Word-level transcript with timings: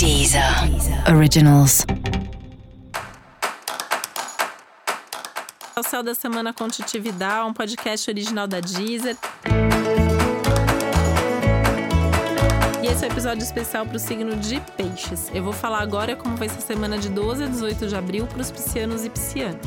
Deezer. 0.00 0.42
Originals. 1.14 1.84
O 5.76 5.82
Céu 5.82 6.02
da 6.02 6.14
Semana 6.14 6.54
com 6.54 6.66
Titi 6.68 6.98
Vidal, 6.98 7.46
um 7.48 7.52
podcast 7.52 8.10
original 8.10 8.46
da 8.46 8.60
Deezer. 8.60 9.18
E 12.82 12.86
esse 12.86 13.04
é 13.04 13.08
o 13.08 13.10
um 13.10 13.12
episódio 13.12 13.42
especial 13.42 13.84
para 13.84 13.96
o 13.96 14.00
signo 14.00 14.36
de 14.36 14.58
Peixes. 14.74 15.30
Eu 15.34 15.44
vou 15.44 15.52
falar 15.52 15.80
agora 15.80 16.16
como 16.16 16.34
vai 16.34 16.48
ser 16.48 16.56
a 16.56 16.62
semana 16.62 16.96
de 16.96 17.10
12 17.10 17.44
a 17.44 17.46
18 17.46 17.86
de 17.86 17.94
abril 17.94 18.26
para 18.26 18.40
os 18.40 18.50
piscianos 18.50 19.04
e 19.04 19.10
piscianas. 19.10 19.66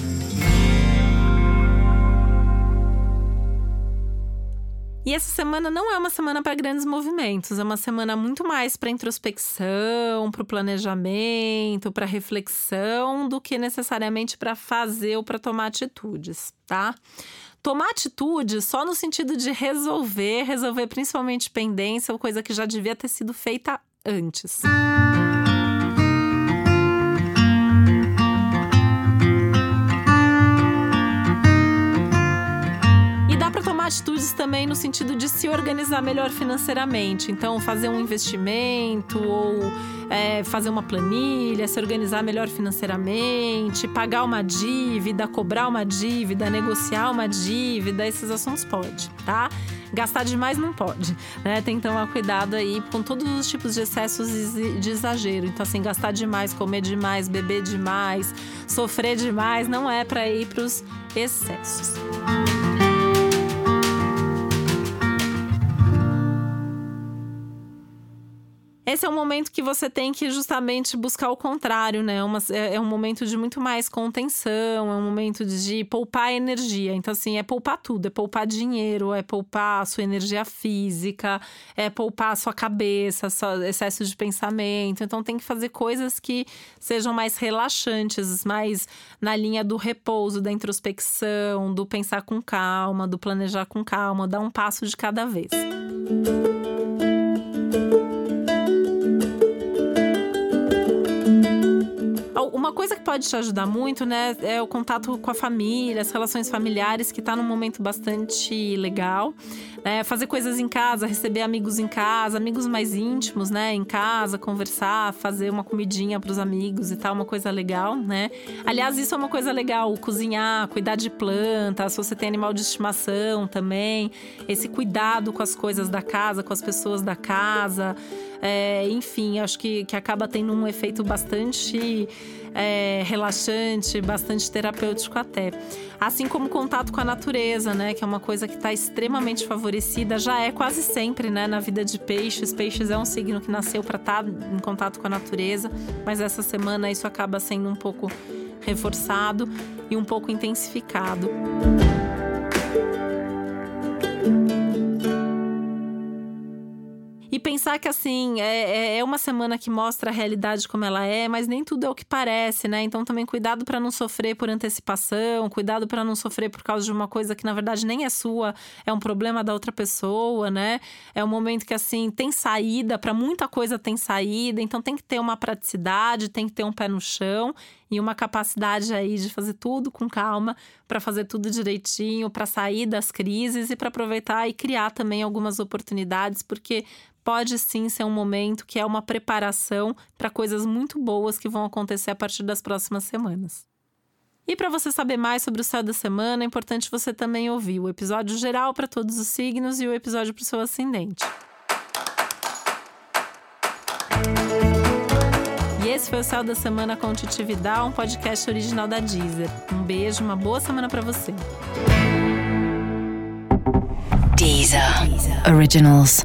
E 5.03 5.15
essa 5.15 5.31
semana 5.31 5.71
não 5.71 5.91
é 5.91 5.97
uma 5.97 6.11
semana 6.11 6.43
para 6.43 6.53
grandes 6.53 6.85
movimentos, 6.85 7.57
é 7.57 7.63
uma 7.63 7.75
semana 7.75 8.15
muito 8.15 8.47
mais 8.47 8.77
para 8.77 8.89
introspecção, 8.89 10.29
para 10.31 10.43
o 10.43 10.45
planejamento, 10.45 11.91
para 11.91 12.05
reflexão, 12.05 13.27
do 13.27 13.41
que 13.41 13.57
necessariamente 13.57 14.37
para 14.37 14.55
fazer 14.55 15.17
ou 15.17 15.23
para 15.23 15.39
tomar 15.39 15.67
atitudes, 15.67 16.53
tá? 16.67 16.93
Tomar 17.63 17.89
atitude 17.89 18.61
só 18.61 18.85
no 18.85 18.93
sentido 18.93 19.35
de 19.35 19.51
resolver, 19.51 20.43
resolver 20.43 20.85
principalmente 20.85 21.49
pendência 21.49 22.11
ou 22.11 22.19
coisa 22.19 22.43
que 22.43 22.53
já 22.53 22.67
devia 22.67 22.95
ter 22.95 23.07
sido 23.07 23.33
feita 23.33 23.79
antes. 24.05 24.61
Música 24.63 25.30
atitudes 33.91 34.31
também 34.31 34.65
no 34.65 34.75
sentido 34.75 35.15
de 35.15 35.27
se 35.27 35.49
organizar 35.49 36.01
melhor 36.01 36.29
financeiramente. 36.29 37.29
Então, 37.29 37.59
fazer 37.59 37.89
um 37.89 37.99
investimento 37.99 39.21
ou 39.21 39.59
é, 40.09 40.43
fazer 40.45 40.69
uma 40.69 40.81
planilha, 40.81 41.67
se 41.67 41.77
organizar 41.77 42.23
melhor 42.23 42.47
financeiramente, 42.47 43.89
pagar 43.89 44.23
uma 44.23 44.41
dívida, 44.41 45.27
cobrar 45.27 45.67
uma 45.67 45.83
dívida, 45.83 46.49
negociar 46.49 47.11
uma 47.11 47.27
dívida, 47.27 48.07
esses 48.07 48.31
assuntos 48.31 48.63
pode, 48.63 49.09
tá? 49.25 49.49
Gastar 49.93 50.23
demais 50.23 50.57
não 50.57 50.71
pode, 50.71 51.15
né? 51.43 51.61
Tem 51.61 51.75
que 51.75 51.85
tomar 51.85 52.07
cuidado 52.13 52.55
aí 52.55 52.81
com 52.91 53.03
todos 53.03 53.27
os 53.27 53.45
tipos 53.49 53.73
de 53.73 53.81
excessos 53.81 54.53
de 54.53 54.89
exagero. 54.89 55.47
Então, 55.47 55.63
assim, 55.63 55.81
gastar 55.81 56.13
demais, 56.13 56.53
comer 56.53 56.79
demais, 56.79 57.27
beber 57.27 57.61
demais, 57.61 58.33
sofrer 58.65 59.17
demais, 59.17 59.67
não 59.67 59.91
é 59.91 60.05
para 60.05 60.29
ir 60.29 60.47
para 60.47 60.63
os 60.63 60.81
excessos. 61.13 61.93
Esse 69.01 69.07
é 69.07 69.09
um 69.09 69.15
momento 69.15 69.51
que 69.51 69.63
você 69.63 69.89
tem 69.89 70.11
que 70.11 70.29
justamente 70.29 70.95
buscar 70.95 71.31
o 71.31 71.35
contrário, 71.35 72.03
né? 72.03 72.23
Uma, 72.23 72.37
é, 72.51 72.75
é, 72.75 72.79
um 72.79 72.85
momento 72.85 73.25
de 73.25 73.35
muito 73.35 73.59
mais 73.59 73.89
contenção, 73.89 74.91
é 74.91 74.95
um 74.95 75.01
momento 75.01 75.43
de 75.43 75.83
poupar 75.85 76.31
energia. 76.31 76.93
Então, 76.93 77.11
assim, 77.11 77.39
é 77.39 77.41
poupar 77.41 77.79
tudo: 77.79 78.05
é 78.05 78.09
poupar 78.11 78.45
dinheiro, 78.45 79.11
é 79.11 79.23
poupar 79.23 79.81
a 79.81 79.85
sua 79.87 80.03
energia 80.03 80.45
física, 80.45 81.41
é 81.75 81.89
poupar 81.89 82.33
a 82.33 82.35
sua 82.35 82.53
cabeça, 82.53 83.27
excesso 83.67 84.05
de 84.05 84.15
pensamento. 84.15 85.03
Então, 85.03 85.23
tem 85.23 85.35
que 85.35 85.43
fazer 85.43 85.69
coisas 85.69 86.19
que 86.19 86.45
sejam 86.79 87.11
mais 87.11 87.37
relaxantes, 87.37 88.45
mais 88.45 88.87
na 89.19 89.35
linha 89.35 89.63
do 89.63 89.77
repouso, 89.77 90.39
da 90.39 90.51
introspecção, 90.51 91.73
do 91.73 91.87
pensar 91.87 92.21
com 92.21 92.39
calma, 92.39 93.07
do 93.07 93.17
planejar 93.17 93.65
com 93.65 93.83
calma, 93.83 94.27
dar 94.27 94.41
um 94.41 94.51
passo 94.51 94.85
de 94.85 94.95
cada 94.95 95.25
vez. 95.25 95.49
Música 95.51 96.60
pode 103.11 103.27
te 103.27 103.35
ajudar 103.35 103.65
muito, 103.65 104.05
né, 104.05 104.37
é 104.41 104.61
o 104.61 104.67
contato 104.67 105.17
com 105.17 105.29
a 105.29 105.33
família, 105.33 105.99
as 105.99 106.09
relações 106.11 106.49
familiares, 106.49 107.11
que 107.11 107.19
está 107.19 107.35
num 107.35 107.43
momento 107.43 107.83
bastante 107.83 108.77
legal. 108.77 109.33
Né? 109.83 110.01
Fazer 110.05 110.27
coisas 110.27 110.59
em 110.59 110.69
casa, 110.69 111.07
receber 111.07 111.41
amigos 111.41 111.77
em 111.77 111.89
casa, 111.89 112.37
amigos 112.37 112.65
mais 112.65 112.93
íntimos, 112.93 113.49
né, 113.49 113.73
em 113.73 113.83
casa, 113.83 114.37
conversar, 114.37 115.11
fazer 115.11 115.49
uma 115.49 115.61
comidinha 115.61 116.21
para 116.21 116.31
os 116.31 116.39
amigos 116.39 116.89
e 116.89 116.95
tal, 116.95 117.13
uma 117.13 117.25
coisa 117.25 117.51
legal, 117.51 117.97
né? 117.97 118.31
Aliás, 118.65 118.97
isso 118.97 119.13
é 119.13 119.17
uma 119.17 119.27
coisa 119.27 119.51
legal, 119.51 119.93
cozinhar, 119.97 120.69
cuidar 120.69 120.95
de 120.95 121.09
plantas, 121.09 121.91
se 121.91 121.97
você 121.97 122.15
tem 122.15 122.29
animal 122.29 122.53
de 122.53 122.61
estimação 122.61 123.45
também, 123.45 124.09
esse 124.47 124.69
cuidado 124.69 125.33
com 125.33 125.43
as 125.43 125.53
coisas 125.53 125.89
da 125.89 126.01
casa, 126.01 126.43
com 126.43 126.53
as 126.53 126.61
pessoas 126.61 127.01
da 127.01 127.15
casa. 127.15 127.93
É, 128.41 128.87
enfim, 128.89 129.39
acho 129.39 129.59
que, 129.59 129.85
que 129.85 129.95
acaba 129.95 130.27
tendo 130.27 130.51
um 130.53 130.67
efeito 130.67 131.03
bastante 131.03 132.07
é, 132.53 133.03
relaxante, 133.05 134.01
bastante 134.01 134.49
terapêutico 134.49 135.17
até. 135.17 135.51
Assim 135.99 136.27
como 136.27 136.49
contato 136.49 136.91
com 136.91 136.99
a 136.99 137.03
natureza, 137.03 137.73
né? 137.73 137.93
Que 137.93 138.03
é 138.03 138.07
uma 138.07 138.19
coisa 138.19 138.47
que 138.47 138.55
está 138.55 138.73
extremamente 138.73 139.45
favorecida, 139.45 140.17
já 140.17 140.39
é 140.39 140.51
quase 140.51 140.81
sempre, 140.81 141.29
né? 141.29 141.47
Na 141.47 141.59
vida 141.59 141.85
de 141.85 141.99
peixes. 141.99 142.53
Peixes 142.53 142.89
é 142.89 142.97
um 142.97 143.05
signo 143.05 143.39
que 143.39 143.51
nasceu 143.51 143.83
para 143.83 143.97
estar 143.97 144.23
tá 144.23 144.29
em 144.29 144.59
contato 144.59 144.99
com 144.99 145.07
a 145.07 145.09
natureza, 145.09 145.71
mas 146.05 146.19
essa 146.19 146.41
semana 146.41 146.89
isso 146.89 147.05
acaba 147.05 147.39
sendo 147.39 147.69
um 147.69 147.75
pouco 147.75 148.11
reforçado 148.61 149.47
e 149.89 149.95
um 149.95 150.03
pouco 150.03 150.31
intensificado. 150.31 151.29
Pensar 157.61 157.77
que, 157.77 157.87
assim, 157.87 158.41
é, 158.41 158.95
é, 158.95 158.97
é 158.97 159.03
uma 159.03 159.19
semana 159.19 159.55
que 159.55 159.69
mostra 159.69 160.09
a 160.09 160.13
realidade 160.13 160.67
como 160.67 160.83
ela 160.83 161.05
é, 161.05 161.27
mas 161.27 161.47
nem 161.47 161.63
tudo 161.63 161.85
é 161.85 161.89
o 161.91 161.93
que 161.93 162.03
parece, 162.03 162.67
né? 162.67 162.81
Então 162.81 163.05
também 163.05 163.23
cuidado 163.23 163.63
para 163.63 163.79
não 163.79 163.91
sofrer 163.91 164.33
por 164.35 164.49
antecipação, 164.49 165.47
cuidado 165.47 165.85
para 165.85 166.03
não 166.03 166.15
sofrer 166.15 166.49
por 166.49 166.63
causa 166.63 166.83
de 166.83 166.91
uma 166.91 167.07
coisa 167.07 167.35
que 167.35 167.45
na 167.45 167.53
verdade 167.53 167.85
nem 167.85 168.03
é 168.03 168.09
sua, 168.09 168.55
é 168.83 168.91
um 168.91 168.97
problema 168.97 169.43
da 169.43 169.53
outra 169.53 169.71
pessoa, 169.71 170.49
né? 170.49 170.79
É 171.13 171.23
um 171.23 171.27
momento 171.27 171.63
que, 171.63 171.73
assim, 171.75 172.09
tem 172.09 172.31
saída, 172.31 172.97
para 172.97 173.13
muita 173.13 173.47
coisa 173.47 173.77
tem 173.77 173.95
saída, 173.95 174.59
então 174.59 174.81
tem 174.81 174.95
que 174.95 175.03
ter 175.03 175.19
uma 175.19 175.37
praticidade, 175.37 176.29
tem 176.29 176.47
que 176.47 176.53
ter 176.53 176.63
um 176.63 176.73
pé 176.73 176.87
no 176.87 176.99
chão 176.99 177.53
e 177.91 177.99
uma 177.99 178.15
capacidade 178.15 178.93
aí 178.93 179.17
de 179.17 179.29
fazer 179.29 179.53
tudo 179.53 179.91
com 179.91 180.07
calma, 180.07 180.55
para 180.87 181.01
fazer 181.01 181.25
tudo 181.25 181.51
direitinho, 181.51 182.29
para 182.29 182.45
sair 182.45 182.85
das 182.85 183.11
crises 183.11 183.69
e 183.69 183.75
para 183.75 183.89
aproveitar 183.89 184.47
e 184.47 184.53
criar 184.53 184.91
também 184.91 185.21
algumas 185.21 185.59
oportunidades, 185.59 186.41
porque 186.41 186.85
pode 187.23 187.57
sim 187.59 187.89
ser 187.89 188.03
um 188.03 188.09
momento 188.09 188.65
que 188.65 188.79
é 188.79 188.85
uma 188.85 189.01
preparação 189.01 189.95
para 190.17 190.29
coisas 190.29 190.65
muito 190.65 190.99
boas 190.99 191.37
que 191.37 191.49
vão 191.49 191.65
acontecer 191.65 192.11
a 192.11 192.15
partir 192.15 192.43
das 192.43 192.61
próximas 192.61 193.03
semanas. 193.03 193.65
E 194.47 194.55
para 194.55 194.69
você 194.69 194.91
saber 194.91 195.17
mais 195.17 195.43
sobre 195.43 195.61
o 195.61 195.63
céu 195.63 195.83
da 195.83 195.93
semana, 195.93 196.43
é 196.43 196.47
importante 196.47 196.89
você 196.91 197.13
também 197.13 197.49
ouvir 197.49 197.79
o 197.79 197.87
episódio 197.87 198.37
geral 198.37 198.73
para 198.73 198.87
todos 198.87 199.19
os 199.19 199.27
signos 199.27 199.79
e 199.79 199.87
o 199.87 199.93
episódio 199.93 200.33
para 200.33 200.41
o 200.41 200.45
seu 200.45 200.59
ascendente. 200.59 201.23
E 205.85 205.89
esse 205.89 206.09
foi 206.09 206.19
o 206.19 206.23
Céu 206.23 206.43
da 206.43 206.55
Semana 206.55 206.97
com 206.97 207.13
Titi 207.13 207.43
um 207.85 207.91
podcast 207.91 208.49
original 208.49 208.87
da 208.87 208.99
Deezer. 208.99 209.49
Um 209.71 209.83
beijo, 209.83 210.23
uma 210.23 210.35
boa 210.35 210.59
semana 210.59 210.87
para 210.87 211.01
você. 211.01 211.33
Deezer. 214.35 215.07
Deezer. 215.07 215.55
Originals. 215.55 216.23